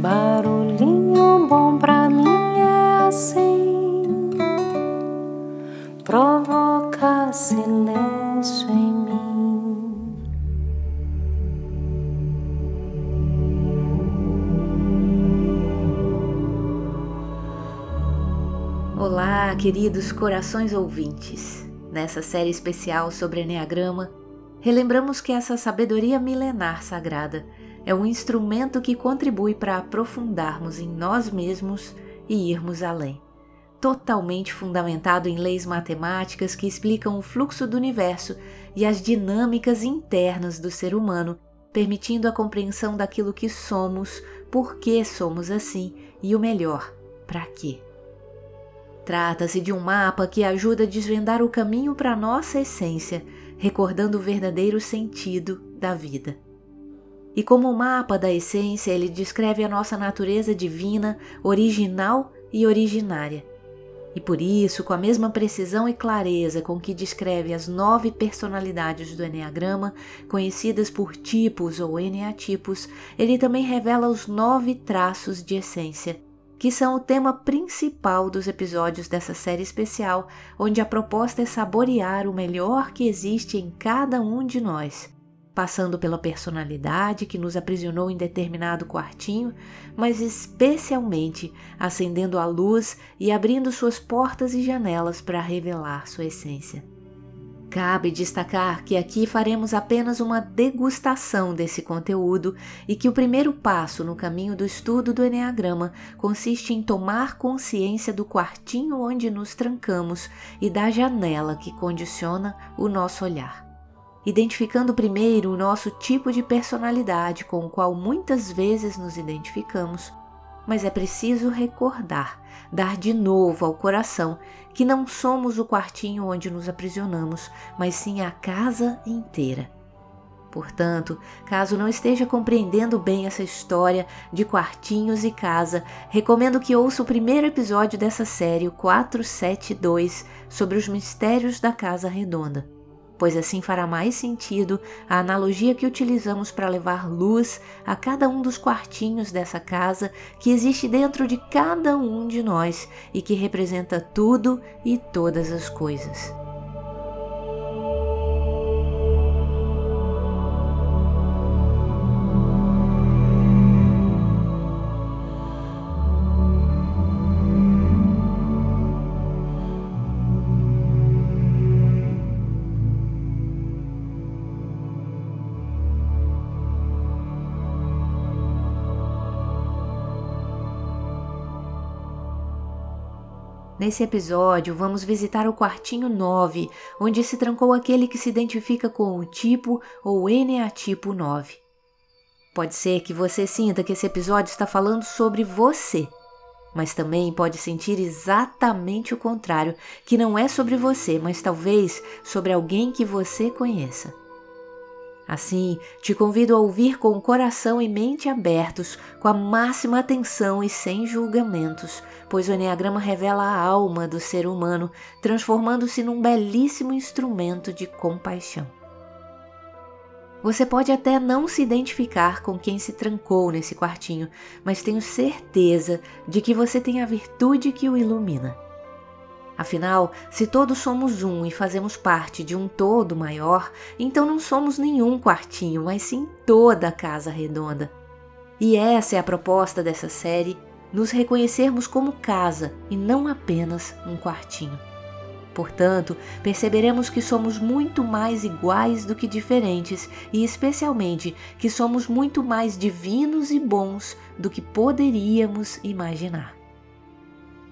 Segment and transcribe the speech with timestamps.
[0.00, 4.30] Barulhinho bom pra mim é assim,
[6.02, 10.16] provoca silêncio em mim.
[18.98, 21.68] Olá, queridos corações ouvintes.
[21.92, 24.10] Nessa série especial sobre Enneagrama,
[24.62, 27.44] relembramos que essa sabedoria milenar sagrada
[27.84, 31.94] é um instrumento que contribui para aprofundarmos em nós mesmos
[32.28, 33.20] e irmos além.
[33.80, 38.36] Totalmente fundamentado em leis matemáticas que explicam o fluxo do universo
[38.76, 41.38] e as dinâmicas internas do ser humano,
[41.72, 46.92] permitindo a compreensão daquilo que somos, por que somos assim e o melhor,
[47.26, 47.80] para quê.
[49.04, 53.24] Trata-se de um mapa que ajuda a desvendar o caminho para nossa essência,
[53.56, 56.36] recordando o verdadeiro sentido da vida.
[57.34, 63.44] E como mapa da essência, ele descreve a nossa natureza divina, original e originária.
[64.14, 69.14] E por isso, com a mesma precisão e clareza com que descreve as nove personalidades
[69.16, 69.94] do Enneagrama,
[70.28, 76.20] conhecidas por tipos ou eneatipos, ele também revela os nove traços de essência,
[76.58, 80.26] que são o tema principal dos episódios dessa série especial,
[80.58, 85.08] onde a proposta é saborear o melhor que existe em cada um de nós
[85.54, 89.54] passando pela personalidade que nos aprisionou em determinado quartinho,
[89.96, 96.84] mas especialmente acendendo a luz e abrindo suas portas e janelas para revelar sua essência.
[97.70, 102.56] Cabe destacar que aqui faremos apenas uma degustação desse conteúdo
[102.88, 108.12] e que o primeiro passo no caminho do estudo do Enneagrama consiste em tomar consciência
[108.12, 110.28] do quartinho onde nos trancamos
[110.60, 113.69] e da janela que condiciona o nosso olhar
[114.24, 120.12] identificando primeiro o nosso tipo de personalidade com o qual muitas vezes nos identificamos,
[120.66, 124.38] mas é preciso recordar, dar de novo ao coração
[124.74, 129.70] que não somos o quartinho onde nos aprisionamos, mas sim a casa inteira.
[130.50, 137.02] Portanto, caso não esteja compreendendo bem essa história de quartinhos e casa, recomendo que ouça
[137.02, 142.79] o primeiro episódio dessa série, o 472, sobre os mistérios da Casa Redonda
[143.20, 148.40] pois assim fará mais sentido a analogia que utilizamos para levar luz a cada um
[148.40, 154.00] dos quartinhos dessa casa que existe dentro de cada um de nós e que representa
[154.00, 156.32] tudo e todas as coisas.
[183.80, 186.68] Nesse episódio, vamos visitar o quartinho 9,
[187.00, 191.54] onde se trancou aquele que se identifica com o tipo ou eneatipo 9.
[192.54, 196.06] Pode ser que você sinta que esse episódio está falando sobre você,
[196.74, 199.74] mas também pode sentir exatamente o contrário,
[200.04, 204.19] que não é sobre você, mas talvez sobre alguém que você conheça.
[205.30, 210.60] Assim, te convido a ouvir com o coração e mente abertos, com a máxima atenção
[210.60, 214.90] e sem julgamentos, pois o Enneagrama revela a alma do ser humano,
[215.22, 218.66] transformando-se num belíssimo instrumento de compaixão.
[220.42, 224.28] Você pode até não se identificar com quem se trancou nesse quartinho,
[224.64, 228.56] mas tenho certeza de que você tem a virtude que o ilumina.
[229.60, 234.78] Afinal, se todos somos um e fazemos parte de um todo maior, então não somos
[234.78, 237.92] nenhum quartinho, mas sim toda a casa redonda.
[238.58, 240.56] E essa é a proposta dessa série:
[240.90, 244.80] nos reconhecermos como casa e não apenas um quartinho.
[245.52, 252.42] Portanto, perceberemos que somos muito mais iguais do que diferentes e, especialmente, que somos muito
[252.42, 256.59] mais divinos e bons do que poderíamos imaginar.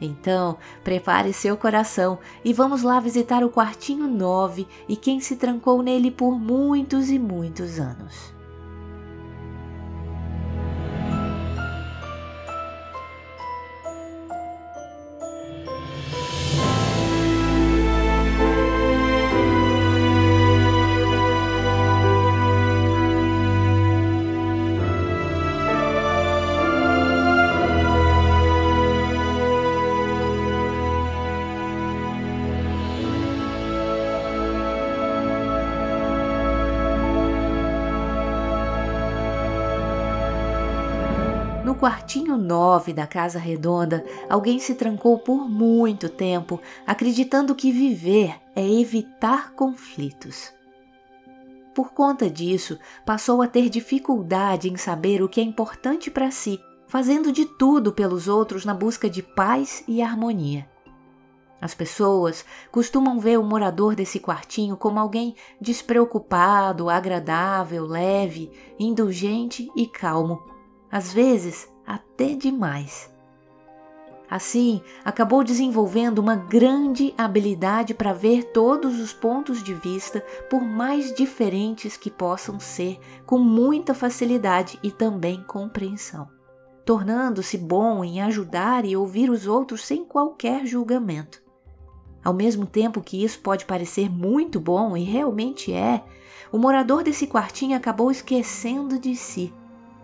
[0.00, 5.82] Então, prepare seu coração e vamos lá visitar o quartinho 9 e quem se trancou
[5.82, 8.38] nele por muitos e muitos anos.
[42.08, 48.66] Quartinho 9 da Casa Redonda, alguém se trancou por muito tempo, acreditando que viver é
[48.66, 50.50] evitar conflitos.
[51.75, 56.58] Por conta disso, passou a ter dificuldade em saber o que é importante para si,
[56.87, 60.66] fazendo de tudo pelos outros na busca de paz e harmonia.
[61.60, 69.87] As pessoas costumam ver o morador desse quartinho como alguém despreocupado, agradável, leve, indulgente e
[69.87, 70.43] calmo,
[70.90, 73.11] às vezes até demais.
[74.31, 80.20] Assim, acabou desenvolvendo uma grande habilidade para ver todos os pontos de vista,
[80.50, 86.29] por mais diferentes que possam ser, com muita facilidade e também compreensão,
[86.85, 91.41] tornando-se bom em ajudar e ouvir os outros sem qualquer julgamento.
[92.23, 96.05] Ao mesmo tempo que isso pode parecer muito bom e realmente é,
[96.52, 99.55] o morador desse quartinho acabou esquecendo de si,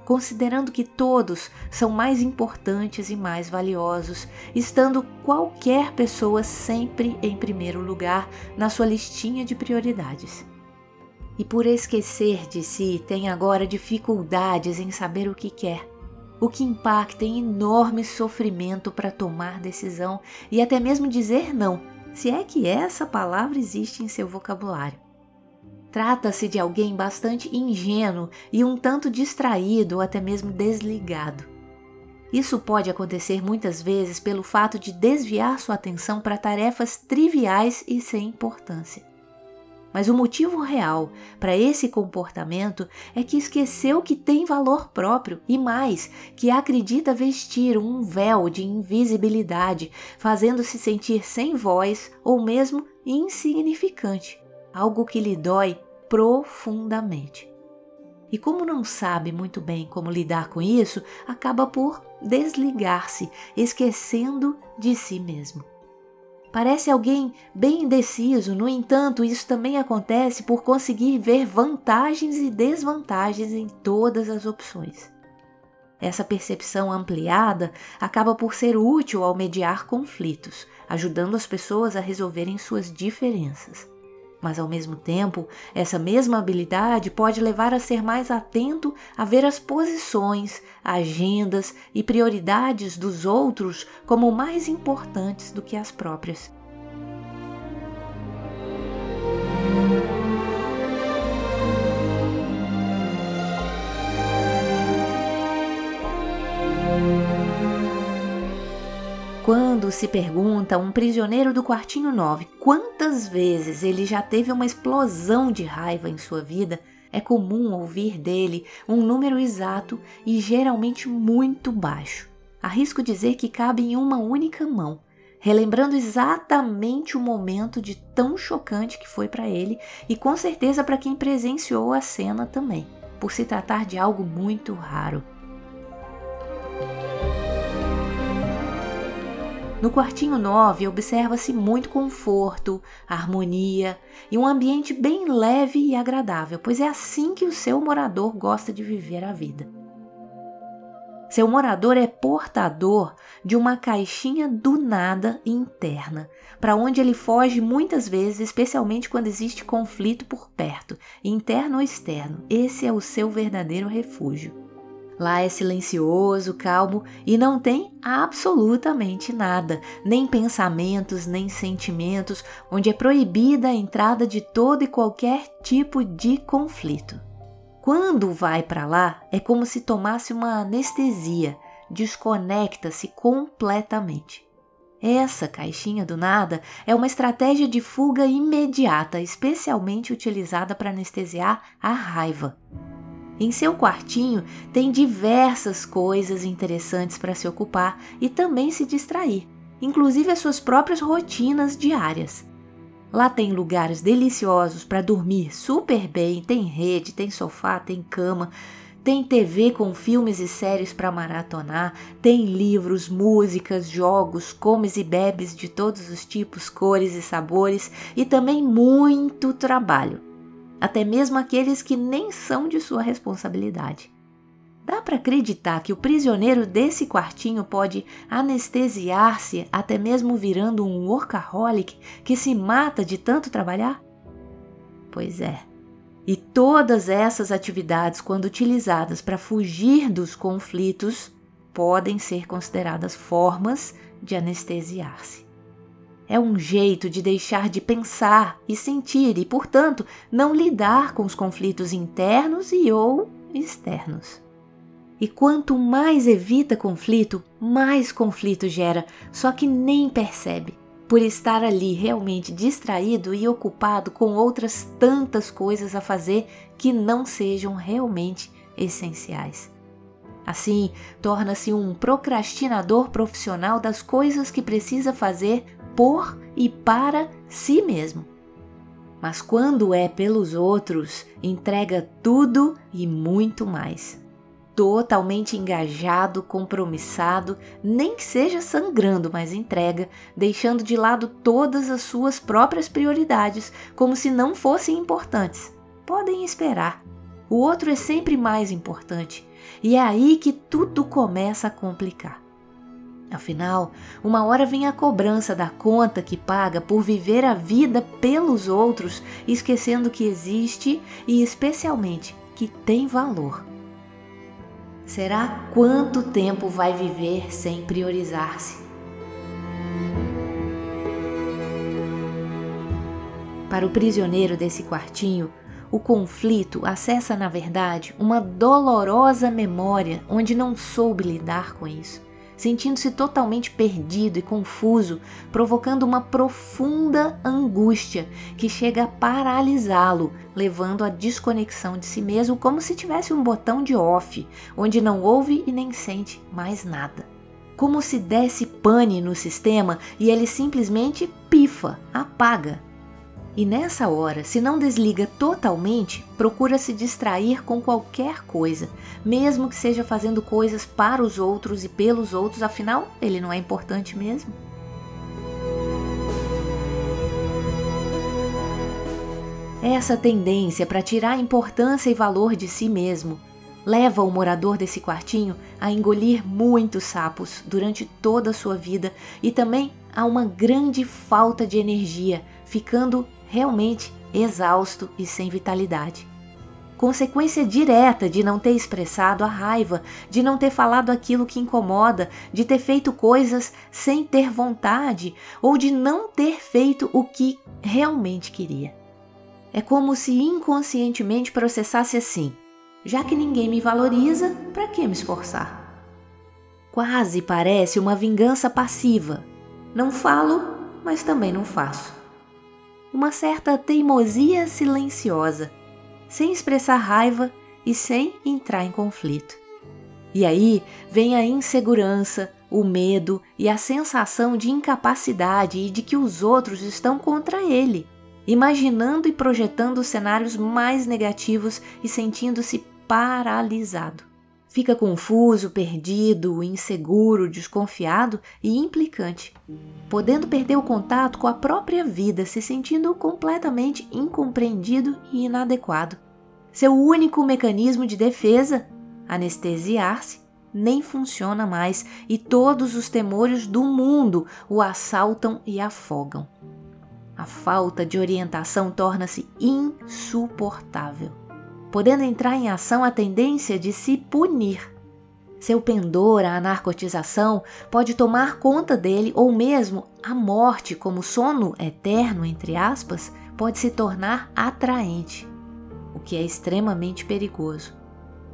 [0.04, 7.80] considerando que todos são mais importantes e mais valiosos, estando qualquer pessoa sempre em primeiro
[7.80, 10.44] lugar na sua listinha de prioridades.
[11.38, 15.88] E por esquecer de si, tem agora dificuldades em saber o que quer,
[16.40, 20.20] o que impacta em enorme sofrimento para tomar decisão
[20.50, 25.03] e até mesmo dizer não se é que essa palavra existe em seu vocabulário.
[25.94, 31.44] Trata-se de alguém bastante ingênuo e um tanto distraído ou até mesmo desligado.
[32.32, 38.00] Isso pode acontecer muitas vezes pelo fato de desviar sua atenção para tarefas triviais e
[38.00, 39.06] sem importância.
[39.92, 45.56] Mas o motivo real para esse comportamento é que esqueceu que tem valor próprio e
[45.56, 54.42] mais, que acredita vestir um véu de invisibilidade, fazendo-se sentir sem voz ou mesmo insignificante,
[54.72, 55.78] algo que lhe dói
[56.14, 57.52] profundamente.
[58.30, 64.94] E como não sabe muito bem como lidar com isso, acaba por desligar-se, esquecendo de
[64.94, 65.64] si mesmo.
[66.52, 73.50] Parece alguém bem indeciso, no entanto, isso também acontece por conseguir ver vantagens e desvantagens
[73.50, 75.12] em todas as opções.
[76.00, 82.56] Essa percepção ampliada acaba por ser útil ao mediar conflitos, ajudando as pessoas a resolverem
[82.56, 83.92] suas diferenças.
[84.44, 89.42] Mas ao mesmo tempo, essa mesma habilidade pode levar a ser mais atento a ver
[89.42, 96.52] as posições, agendas e prioridades dos outros como mais importantes do que as próprias.
[109.84, 114.64] Quando se pergunta a um prisioneiro do quartinho 9 quantas vezes ele já teve uma
[114.64, 116.80] explosão de raiva em sua vida,
[117.12, 122.30] é comum ouvir dele um número exato e geralmente muito baixo.
[122.62, 125.00] Arrisco dizer que cabe em uma única mão,
[125.38, 129.78] relembrando exatamente o momento de tão chocante que foi para ele
[130.08, 132.86] e com certeza para quem presenciou a cena também,
[133.20, 135.22] por se tratar de algo muito raro.
[139.84, 143.98] No quartinho 9 observa-se muito conforto, harmonia
[144.30, 148.72] e um ambiente bem leve e agradável, pois é assim que o seu morador gosta
[148.72, 149.68] de viver a vida.
[151.28, 153.14] Seu morador é portador
[153.44, 159.66] de uma caixinha do nada interna, para onde ele foge muitas vezes, especialmente quando existe
[159.66, 162.42] conflito por perto, interno ou externo.
[162.48, 164.63] Esse é o seu verdadeiro refúgio.
[165.18, 172.92] Lá é silencioso, calmo e não tem absolutamente nada, nem pensamentos, nem sentimentos, onde é
[172.92, 177.20] proibida a entrada de todo e qualquer tipo de conflito.
[177.80, 181.56] Quando vai para lá, é como se tomasse uma anestesia,
[181.90, 184.44] desconecta-se completamente.
[185.02, 191.92] Essa caixinha do nada é uma estratégia de fuga imediata, especialmente utilizada para anestesiar a
[191.92, 192.56] raiva.
[193.38, 199.46] Em seu quartinho tem diversas coisas interessantes para se ocupar e também se distrair,
[199.82, 202.44] inclusive as suas próprias rotinas diárias.
[203.12, 208.50] Lá tem lugares deliciosos para dormir super bem, tem rede, tem sofá, tem cama,
[209.02, 215.54] tem TV com filmes e séries para maratonar, tem livros, músicas, jogos, comes e bebes
[215.54, 220.33] de todos os tipos, cores e sabores e também muito trabalho
[220.84, 224.12] até mesmo aqueles que nem são de sua responsabilidade.
[224.84, 231.96] Dá para acreditar que o prisioneiro desse quartinho pode anestesiar-se até mesmo virando um workaholic
[232.22, 233.98] que se mata de tanto trabalhar?
[235.10, 235.62] Pois é.
[236.26, 241.32] E todas essas atividades, quando utilizadas para fugir dos conflitos,
[241.72, 245.43] podem ser consideradas formas de anestesiar-se.
[246.26, 251.34] É um jeito de deixar de pensar e sentir e, portanto, não lidar com os
[251.34, 254.42] conflitos internos e ou externos.
[255.20, 260.76] E quanto mais evita conflito, mais conflito gera, só que nem percebe,
[261.06, 267.24] por estar ali realmente distraído e ocupado com outras tantas coisas a fazer que não
[267.24, 269.70] sejam realmente essenciais.
[270.46, 270.90] Assim,
[271.22, 278.24] torna-se um procrastinador profissional das coisas que precisa fazer por e para si mesmo.
[279.20, 284.22] Mas quando é pelos outros, entrega tudo e muito mais.
[284.76, 292.38] Totalmente engajado, compromissado, nem que seja sangrando, mas entrega, deixando de lado todas as suas
[292.38, 295.72] próprias prioridades, como se não fossem importantes.
[296.04, 297.02] Podem esperar.
[297.48, 299.48] O outro é sempre mais importante,
[299.82, 302.43] e é aí que tudo começa a complicar.
[303.34, 303.90] Afinal,
[304.22, 309.22] uma hora vem a cobrança da conta que paga por viver a vida pelos outros,
[309.46, 313.64] esquecendo que existe e, especialmente, que tem valor.
[315.04, 318.84] Será quanto tempo vai viver sem priorizar-se?
[323.68, 325.52] Para o prisioneiro desse quartinho,
[325.90, 332.22] o conflito acessa, na verdade, uma dolorosa memória onde não soube lidar com isso
[332.56, 335.20] sentindo-se totalmente perdido e confuso,
[335.50, 342.80] provocando uma profunda angústia que chega a paralisá-lo, levando à desconexão de si mesmo, como
[342.80, 344.46] se tivesse um botão de off,
[344.76, 347.26] onde não ouve e nem sente mais nada.
[347.76, 352.80] Como se desse pane no sistema e ele simplesmente pifa, apaga,
[353.56, 358.88] e nessa hora, se não desliga totalmente, procura se distrair com qualquer coisa,
[359.24, 363.56] mesmo que seja fazendo coisas para os outros e pelos outros, afinal, ele não é
[363.56, 364.52] importante mesmo.
[369.80, 373.38] Essa tendência para tirar importância e valor de si mesmo
[373.86, 379.52] leva o morador desse quartinho a engolir muitos sapos durante toda a sua vida e
[379.52, 386.26] também a uma grande falta de energia, ficando realmente exausto e sem vitalidade.
[386.96, 392.28] Consequência direta de não ter expressado a raiva, de não ter falado aquilo que incomoda,
[392.52, 398.50] de ter feito coisas sem ter vontade ou de não ter feito o que realmente
[398.50, 398.92] queria.
[399.72, 402.52] É como se inconscientemente processasse assim:
[403.04, 406.02] já que ninguém me valoriza, para que me esforçar?
[406.90, 409.44] Quase parece uma vingança passiva.
[409.94, 410.62] Não falo,
[411.04, 412.23] mas também não faço
[413.14, 415.70] uma certa teimosia silenciosa,
[416.28, 417.52] sem expressar raiva
[417.86, 419.56] e sem entrar em conflito.
[420.34, 426.16] E aí vem a insegurança, o medo e a sensação de incapacidade e de que
[426.16, 428.04] os outros estão contra ele,
[428.48, 434.33] imaginando e projetando cenários mais negativos e sentindo-se paralisado.
[434.74, 439.54] Fica confuso, perdido, inseguro, desconfiado e implicante,
[440.10, 446.16] podendo perder o contato com a própria vida, se sentindo completamente incompreendido e inadequado.
[446.72, 448.84] Seu único mecanismo de defesa,
[449.28, 450.40] anestesiar-se,
[450.74, 456.48] nem funciona mais e todos os temores do mundo o assaltam e afogam.
[457.36, 461.43] A falta de orientação torna-se insuportável
[461.94, 464.92] podendo entrar em ação a tendência de se punir.
[465.60, 472.44] Seu pendor à narcotização pode tomar conta dele ou mesmo a morte como sono eterno,
[472.44, 475.46] entre aspas, pode se tornar atraente,
[476.12, 477.94] o que é extremamente perigoso.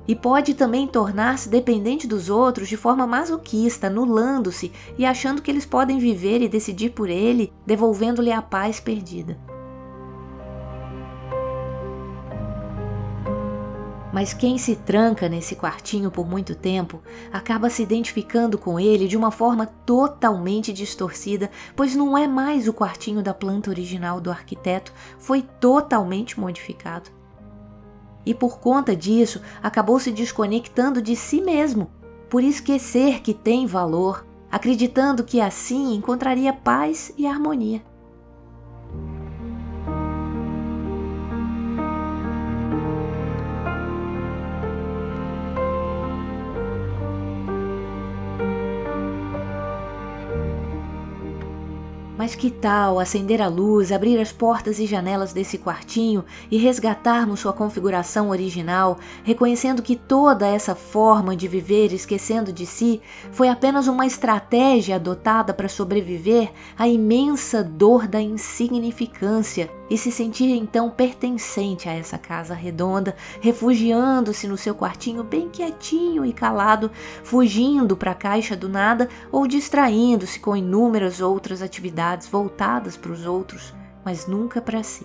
[0.07, 5.65] E pode também tornar-se dependente dos outros de forma masoquista, anulando-se e achando que eles
[5.65, 9.39] podem viver e decidir por ele, devolvendo-lhe a paz perdida.
[14.21, 19.17] Mas quem se tranca nesse quartinho por muito tempo acaba se identificando com ele de
[19.17, 24.93] uma forma totalmente distorcida, pois não é mais o quartinho da planta original do arquiteto,
[25.19, 27.09] foi totalmente modificado.
[28.27, 31.91] E por conta disso, acabou se desconectando de si mesmo,
[32.29, 37.90] por esquecer que tem valor, acreditando que assim encontraria paz e harmonia.
[52.21, 57.41] Mas que tal acender a luz, abrir as portas e janelas desse quartinho e resgatarmos
[57.41, 63.01] sua configuração original, reconhecendo que toda essa forma de viver esquecendo de si
[63.33, 70.55] foi apenas uma estratégia adotada para sobreviver à imensa dor da insignificância e se sentir
[70.55, 76.91] então pertencente a essa casa redonda, refugiando-se no seu quartinho bem quietinho e calado,
[77.25, 83.27] fugindo para a caixa do nada ou distraindo-se com inúmeras outras atividades voltadas para os
[83.27, 85.05] outros, mas nunca para si.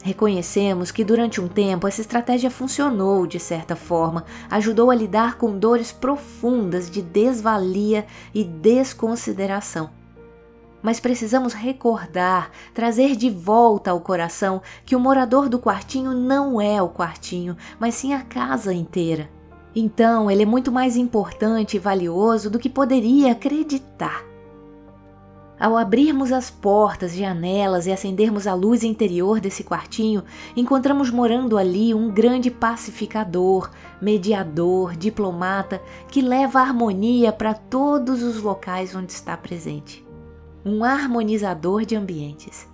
[0.00, 5.58] Reconhecemos que durante um tempo essa estratégia funcionou de certa forma, ajudou a lidar com
[5.58, 9.97] dores profundas de desvalia e desconsideração.
[10.82, 16.80] Mas precisamos recordar, trazer de volta ao coração que o morador do quartinho não é
[16.80, 19.28] o quartinho, mas sim a casa inteira.
[19.74, 24.24] Então, ele é muito mais importante e valioso do que poderia acreditar.
[25.58, 30.22] Ao abrirmos as portas, janelas e acendermos a luz interior desse quartinho,
[30.56, 33.68] encontramos morando ali um grande pacificador,
[34.00, 40.07] mediador, diplomata que leva harmonia para todos os locais onde está presente.
[40.68, 42.68] Um harmonizador de ambientes.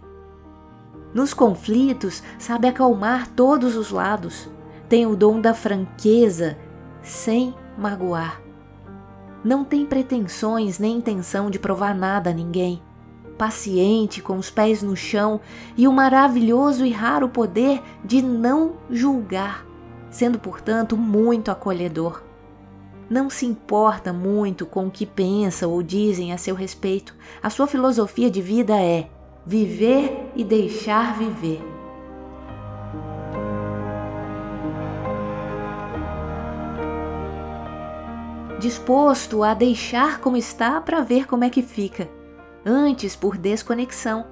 [1.14, 4.48] Nos conflitos, sabe acalmar todos os lados.
[4.88, 6.58] Tem o dom da franqueza,
[7.02, 8.44] sem magoar
[9.44, 12.82] não tem pretensões nem intenção de provar nada a ninguém.
[13.36, 15.40] Paciente, com os pés no chão
[15.76, 19.66] e o maravilhoso e raro poder de não julgar,
[20.10, 22.22] sendo, portanto, muito acolhedor.
[23.08, 27.14] Não se importa muito com o que pensa ou dizem a seu respeito.
[27.42, 29.08] A sua filosofia de vida é
[29.46, 31.74] viver e deixar viver.
[38.64, 42.08] disposto a deixar como está para ver como é que fica,
[42.64, 44.24] antes por desconexão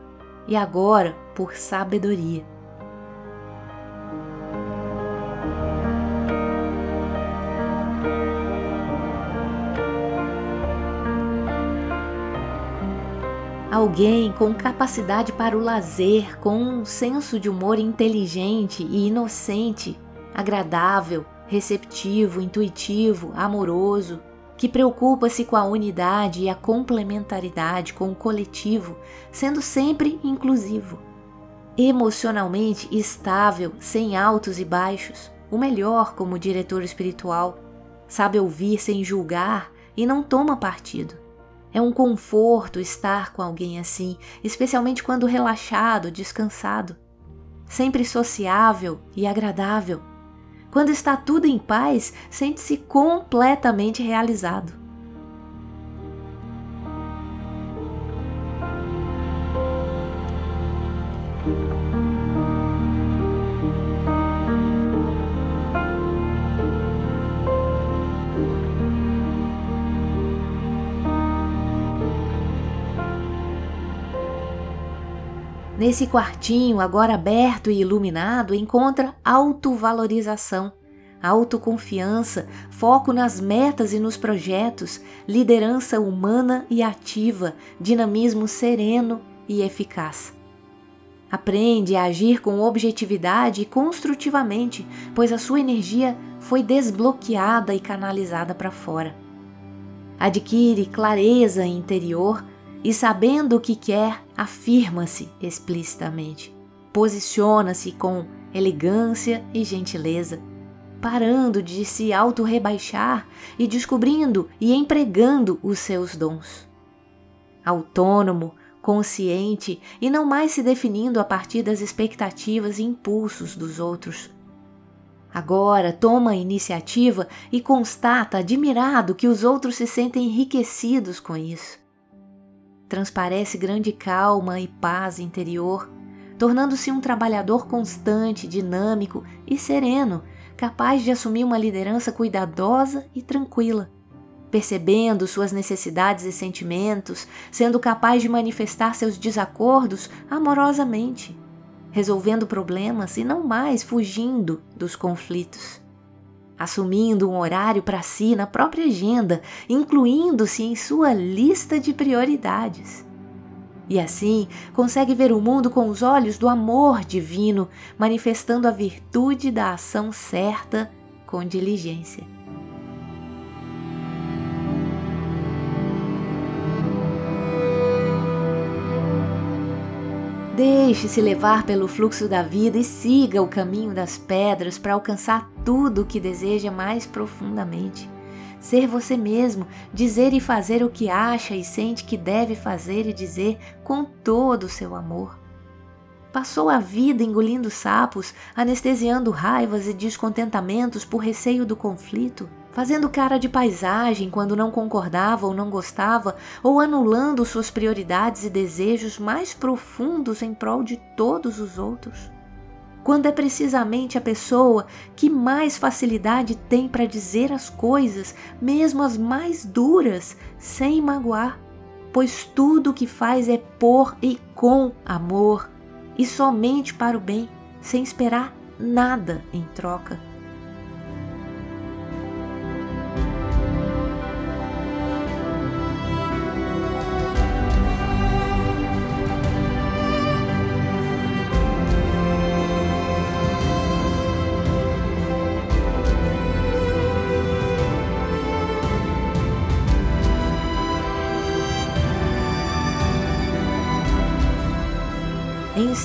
[0.49, 2.52] e agora por sabedoria.
[13.73, 19.99] Alguém com capacidade para o lazer, com um senso de humor inteligente e inocente,
[20.35, 24.21] agradável, receptivo, intuitivo, amoroso,
[24.59, 28.95] que preocupa-se com a unidade e a complementaridade com o coletivo,
[29.31, 30.99] sendo sempre inclusivo.
[31.75, 37.59] Emocionalmente estável, sem altos e baixos, o melhor como diretor espiritual,
[38.07, 41.22] sabe ouvir sem julgar e não toma partido.
[41.73, 46.97] É um conforto estar com alguém assim, especialmente quando relaxado, descansado.
[47.67, 50.13] Sempre sociável e agradável
[50.73, 54.82] quando está tudo em paz, sente-se completamente realizado.
[75.83, 80.73] Nesse quartinho, agora aberto e iluminado, encontra autovalorização,
[81.21, 90.33] autoconfiança, foco nas metas e nos projetos, liderança humana e ativa, dinamismo sereno e eficaz.
[91.29, 98.55] Aprende a agir com objetividade e construtivamente, pois a sua energia foi desbloqueada e canalizada
[98.55, 99.17] para fora.
[100.17, 102.52] Adquire clareza interior
[102.85, 106.55] e sabendo o que quer, afirma-se explicitamente.
[106.93, 110.41] Posiciona-se com elegância e gentileza,
[111.01, 113.27] parando de se auto-rebaixar
[113.59, 116.69] e descobrindo e empregando os seus dons.
[117.65, 124.29] Autônomo, consciente e não mais se definindo a partir das expectativas e impulsos dos outros.
[125.33, 131.82] Agora toma a iniciativa e constata admirado que os outros se sentem enriquecidos com isso
[132.93, 135.91] transparece grande calma e paz interior,
[136.39, 140.23] tornando-se um trabalhador constante, dinâmico e sereno,
[140.59, 143.91] capaz de assumir uma liderança cuidadosa e tranquila,
[144.51, 151.35] percebendo suas necessidades e sentimentos, sendo capaz de manifestar seus desacordos amorosamente,
[151.93, 155.82] resolvendo problemas e não mais fugindo dos conflitos
[156.63, 163.05] assumindo um horário para si na própria agenda, incluindo-se em sua lista de prioridades.
[163.89, 169.51] E assim consegue ver o mundo com os olhos do amor divino, manifestando a virtude
[169.51, 170.91] da ação certa
[171.27, 172.32] com diligência.
[180.65, 186.03] Deixe-se levar pelo fluxo da vida e siga o caminho das pedras para alcançar tudo
[186.03, 188.09] o que deseja mais profundamente.
[188.61, 193.13] Ser você mesmo, dizer e fazer o que acha e sente que deve fazer e
[193.13, 195.37] dizer com todo o seu amor.
[196.33, 203.39] Passou a vida engolindo sapos, anestesiando raivas e descontentamentos por receio do conflito, fazendo cara
[203.39, 209.55] de paisagem quando não concordava ou não gostava, ou anulando suas prioridades e desejos mais
[209.55, 212.31] profundos em prol de todos os outros.
[213.05, 219.19] Quando é precisamente a pessoa que mais facilidade tem para dizer as coisas, mesmo as
[219.19, 221.59] mais duras, sem magoar,
[222.13, 225.69] pois tudo o que faz é por e com amor,
[226.17, 227.49] e somente para o bem,
[227.81, 230.32] sem esperar nada em troca.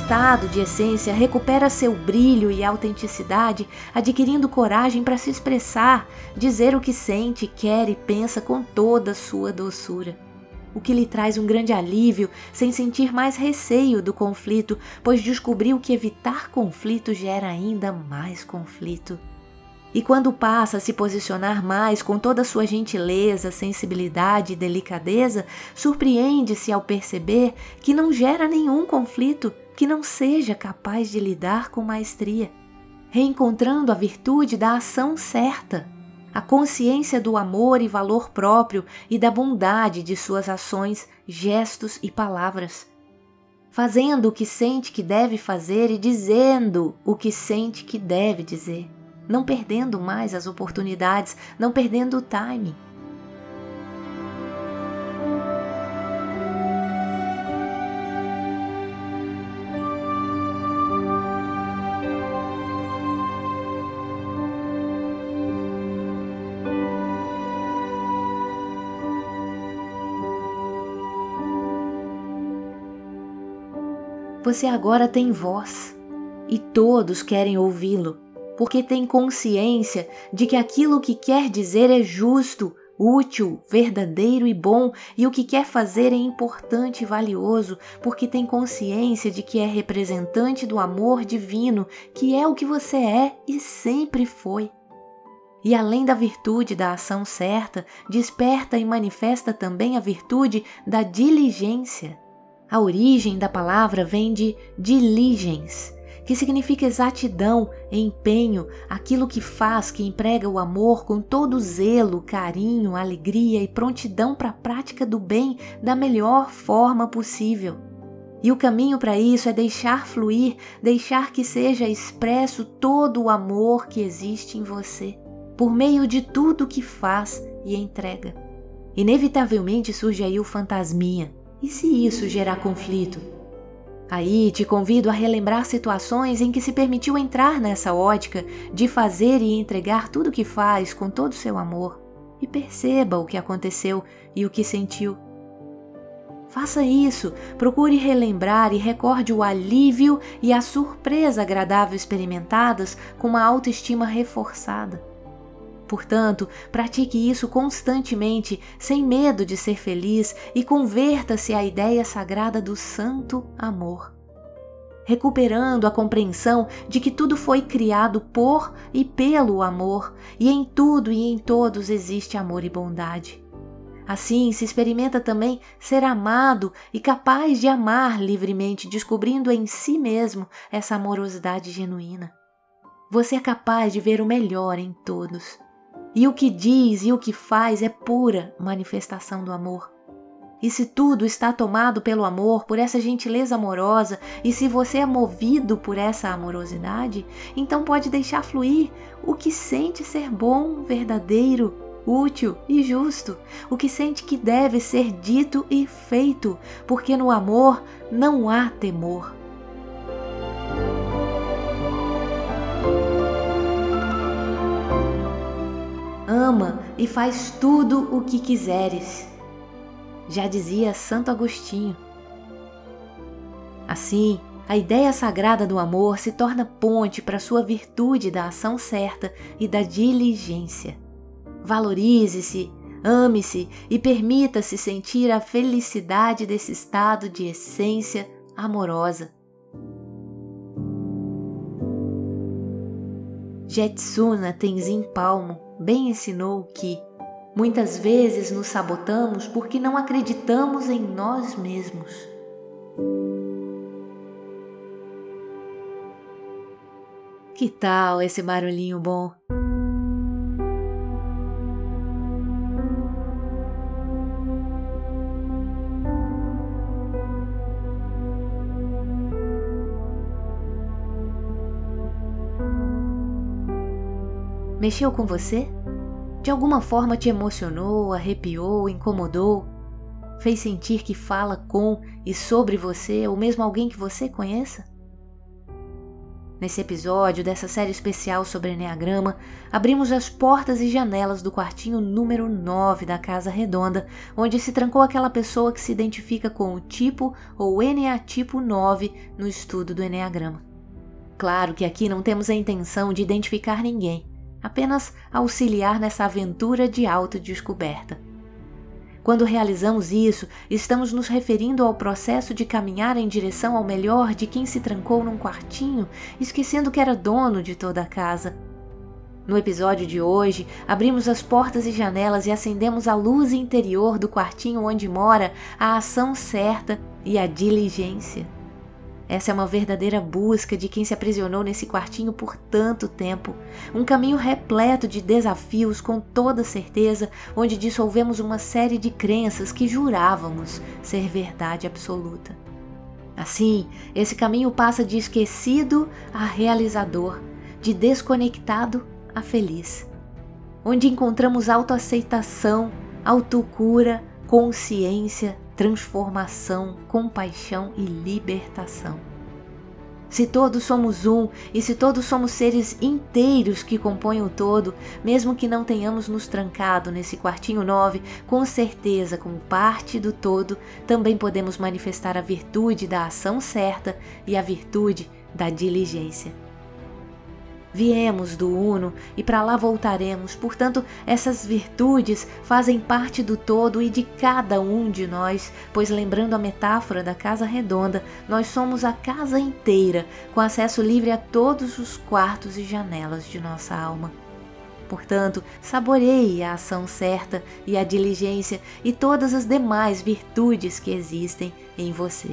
[0.08, 6.80] Estado de essência, recupera seu brilho e autenticidade, adquirindo coragem para se expressar, dizer o
[6.80, 10.18] que sente, quer e pensa com toda sua doçura.
[10.74, 15.78] O que lhe traz um grande alívio, sem sentir mais receio do conflito, pois descobriu
[15.78, 19.20] que evitar conflito gera ainda mais conflito.
[19.94, 26.72] E quando passa a se posicionar mais com toda sua gentileza, sensibilidade e delicadeza, surpreende-se
[26.72, 32.52] ao perceber que não gera nenhum conflito que não seja capaz de lidar com maestria,
[33.10, 35.88] reencontrando a virtude da ação certa,
[36.34, 42.12] a consciência do amor e valor próprio e da bondade de suas ações, gestos e
[42.12, 42.88] palavras.
[43.72, 48.90] Fazendo o que sente que deve fazer e dizendo o que sente que deve dizer
[49.28, 52.76] não perdendo mais as oportunidades, não perdendo o time.
[74.48, 75.94] Você agora tem voz
[76.48, 78.18] e todos querem ouvi-lo
[78.58, 84.94] porque tem consciência de que aquilo que quer dizer é justo, útil, verdadeiro e bom,
[85.18, 89.66] e o que quer fazer é importante e valioso, porque tem consciência de que é
[89.66, 94.72] representante do amor divino, que é o que você é e sempre foi.
[95.62, 102.18] E além da virtude da ação certa, desperta e manifesta também a virtude da diligência.
[102.70, 110.04] A origem da palavra vem de diligens, que significa exatidão, empenho, aquilo que faz, que
[110.04, 115.58] emprega o amor com todo zelo, carinho, alegria e prontidão para a prática do bem
[115.82, 117.78] da melhor forma possível.
[118.44, 123.88] E o caminho para isso é deixar fluir, deixar que seja expresso todo o amor
[123.88, 125.18] que existe em você,
[125.56, 128.36] por meio de tudo que faz e entrega.
[128.98, 131.37] Inevitavelmente surge aí o fantasminha.
[131.62, 133.20] E se isso gerar conflito?
[134.10, 139.42] Aí te convido a relembrar situações em que se permitiu entrar nessa ótica de fazer
[139.42, 142.00] e entregar tudo o que faz com todo o seu amor
[142.42, 144.04] e perceba o que aconteceu
[144.36, 145.18] e o que sentiu.
[146.48, 153.44] Faça isso, procure relembrar e recorde o alívio e a surpresa agradável experimentadas com uma
[153.44, 155.04] autoestima reforçada.
[155.88, 162.76] Portanto, pratique isso constantemente, sem medo de ser feliz e converta-se à ideia sagrada do
[162.76, 164.14] santo amor.
[165.06, 171.10] Recuperando a compreensão de que tudo foi criado por e pelo amor, e em tudo
[171.10, 173.42] e em todos existe amor e bondade.
[174.06, 180.48] Assim, se experimenta também ser amado e capaz de amar livremente, descobrindo em si mesmo
[180.70, 182.34] essa amorosidade genuína.
[183.10, 185.58] Você é capaz de ver o melhor em todos
[186.18, 189.92] e o que diz e o que faz é pura manifestação do amor.
[190.60, 195.06] E se tudo está tomado pelo amor, por essa gentileza amorosa, e se você é
[195.06, 197.24] movido por essa amorosidade,
[197.56, 198.90] então pode deixar fluir
[199.24, 203.38] o que sente ser bom, verdadeiro, útil e justo,
[203.70, 209.37] o que sente que deve ser dito e feito, porque no amor não há temor.
[216.28, 219.26] Ama e faz tudo o que quiseres.
[220.28, 221.96] Já dizia Santo Agostinho.
[223.88, 224.38] Assim,
[224.68, 229.66] a ideia sagrada do amor se torna ponte para sua virtude da ação certa e
[229.66, 230.98] da diligência.
[231.64, 232.70] Valorize-se,
[233.02, 239.32] ame-se e permita-se sentir a felicidade desse estado de essência amorosa.
[243.70, 247.00] Jetsuna Tenzin Palmo bem ensinou que
[247.56, 252.12] muitas vezes nos sabotamos porque não acreditamos em nós mesmos.
[257.56, 259.34] Que tal esse barulhinho bom?
[274.88, 275.68] Mexeu com você?
[276.42, 279.66] De alguma forma te emocionou, arrepiou, incomodou?
[280.40, 284.86] Fez sentir que fala com e sobre você ou mesmo alguém que você conheça?
[286.58, 289.36] Nesse episódio dessa série especial sobre Enneagrama,
[289.70, 295.02] abrimos as portas e janelas do quartinho número 9 da Casa Redonda, onde se trancou
[295.02, 300.64] aquela pessoa que se identifica com o tipo ou Eneatipo 9 no estudo do Enneagrama.
[301.38, 304.26] Claro que aqui não temos a intenção de identificar ninguém,
[304.68, 308.20] apenas auxiliar nessa aventura de autodescoberta.
[309.24, 314.46] Quando realizamos isso, estamos nos referindo ao processo de caminhar em direção ao melhor de
[314.46, 316.08] quem se trancou num quartinho,
[316.40, 318.56] esquecendo que era dono de toda a casa.
[319.46, 324.28] No episódio de hoje, abrimos as portas e janelas e acendemos a luz interior do
[324.28, 328.57] quartinho onde mora a ação certa e a diligência.
[329.30, 333.54] Essa é uma verdadeira busca de quem se aprisionou nesse quartinho por tanto tempo.
[333.94, 339.88] Um caminho repleto de desafios, com toda certeza, onde dissolvemos uma série de crenças que
[339.88, 342.56] jurávamos ser verdade absoluta.
[343.36, 347.40] Assim, esse caminho passa de esquecido a realizador,
[347.82, 350.08] de desconectado a feliz,
[350.84, 352.92] onde encontramos autoaceitação,
[353.24, 359.20] autocura, consciência, transformação, compaixão e libertação.
[360.30, 365.56] Se todos somos um e se todos somos seres inteiros que compõem o todo, mesmo
[365.56, 371.38] que não tenhamos nos trancado nesse quartinho nove, com certeza, como parte do todo, também
[371.38, 376.67] podemos manifestar a virtude da ação certa e a virtude da diligência.
[377.98, 384.08] Viemos do Uno e para lá voltaremos, portanto, essas virtudes fazem parte do todo e
[384.08, 389.12] de cada um de nós, pois, lembrando a metáfora da casa redonda, nós somos a
[389.12, 394.32] casa inteira, com acesso livre a todos os quartos e janelas de nossa alma.
[395.10, 401.74] Portanto, saboreie a ação certa e a diligência e todas as demais virtudes que existem
[401.98, 402.52] em você.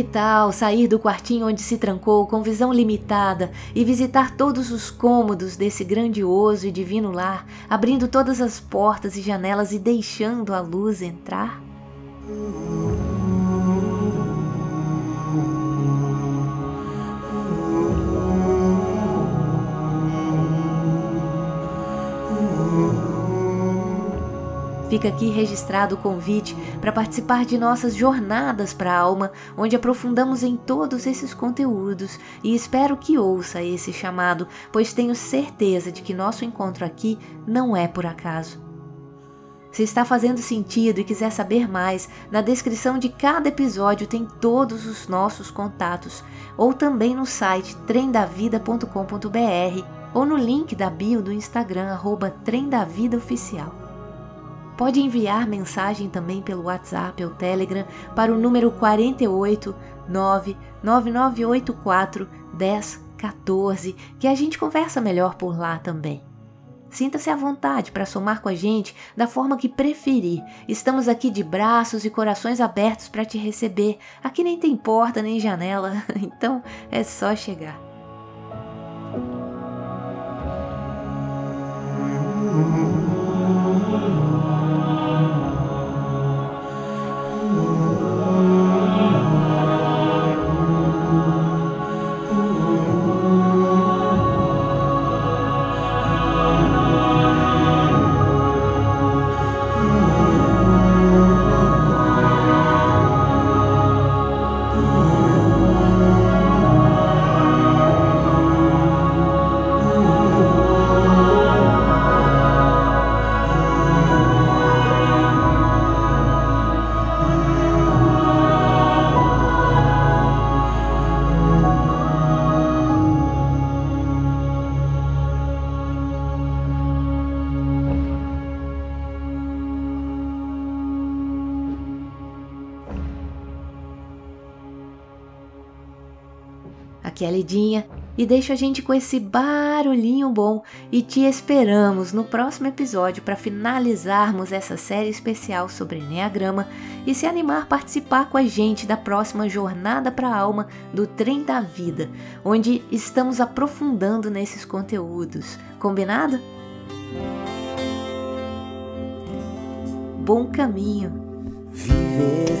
[0.00, 4.90] Que tal sair do quartinho onde se trancou com visão limitada e visitar todos os
[4.90, 10.60] cômodos desse grandioso e divino lar, abrindo todas as portas e janelas e deixando a
[10.60, 11.60] luz entrar?
[24.90, 30.42] Fica aqui registrado o convite para participar de nossas jornadas para a alma, onde aprofundamos
[30.42, 36.12] em todos esses conteúdos e espero que ouça esse chamado, pois tenho certeza de que
[36.12, 38.60] nosso encontro aqui não é por acaso.
[39.70, 44.86] Se está fazendo sentido e quiser saber mais, na descrição de cada episódio tem todos
[44.86, 46.24] os nossos contatos,
[46.56, 52.34] ou também no site trendavida.com.br ou no link da bio do Instagram, arroba
[53.16, 53.89] Oficial.
[54.80, 57.84] Pode enviar mensagem também pelo WhatsApp ou Telegram
[58.16, 59.76] para o número 48
[60.08, 62.26] 99984
[62.58, 66.22] 1014, que a gente conversa melhor por lá também.
[66.88, 70.42] Sinta-se à vontade para somar com a gente da forma que preferir.
[70.66, 73.98] Estamos aqui de braços e corações abertos para te receber.
[74.24, 77.78] Aqui nem tem porta nem janela, então é só chegar.
[138.30, 140.62] Deixa a gente com esse barulhinho bom
[140.92, 146.68] e te esperamos no próximo episódio para finalizarmos essa série especial sobre Enneagrama
[147.04, 151.08] e se animar a participar com a gente da próxima Jornada para a Alma do
[151.08, 152.08] Trem da Vida,
[152.44, 155.58] onde estamos aprofundando nesses conteúdos.
[155.80, 156.38] Combinado?
[160.24, 161.10] Bom caminho!
[161.72, 162.60] Viver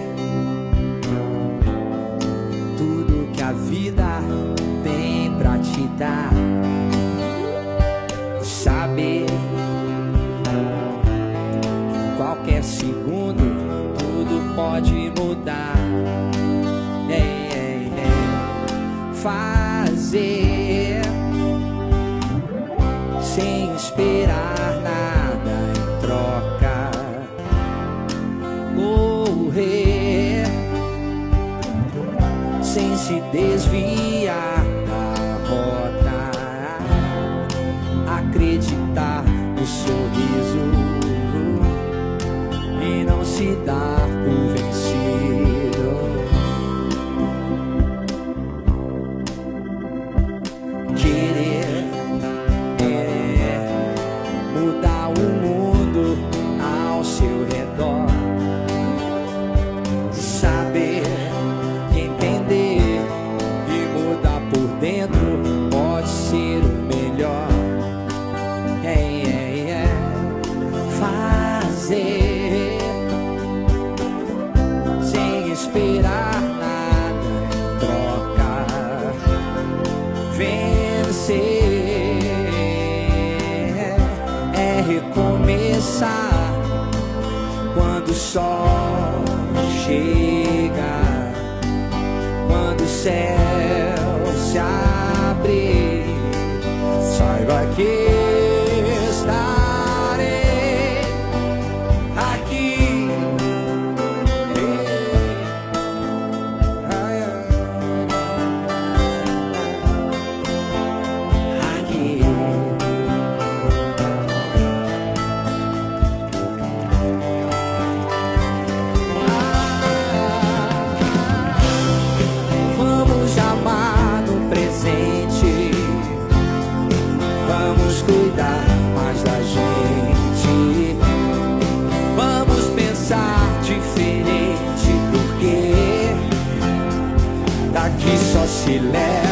[2.76, 4.09] tudo que a vida
[6.00, 6.32] dar.
[8.42, 9.26] Saber
[11.92, 13.44] que qualquer segundo
[13.98, 15.76] tudo pode mudar.
[17.10, 18.10] É, é, é.
[19.14, 21.02] Fazer
[23.22, 26.90] sem esperar nada em troca.
[28.74, 30.46] Morrer
[32.62, 33.69] sem se desviar
[93.02, 93.49] sad
[138.70, 139.29] filé.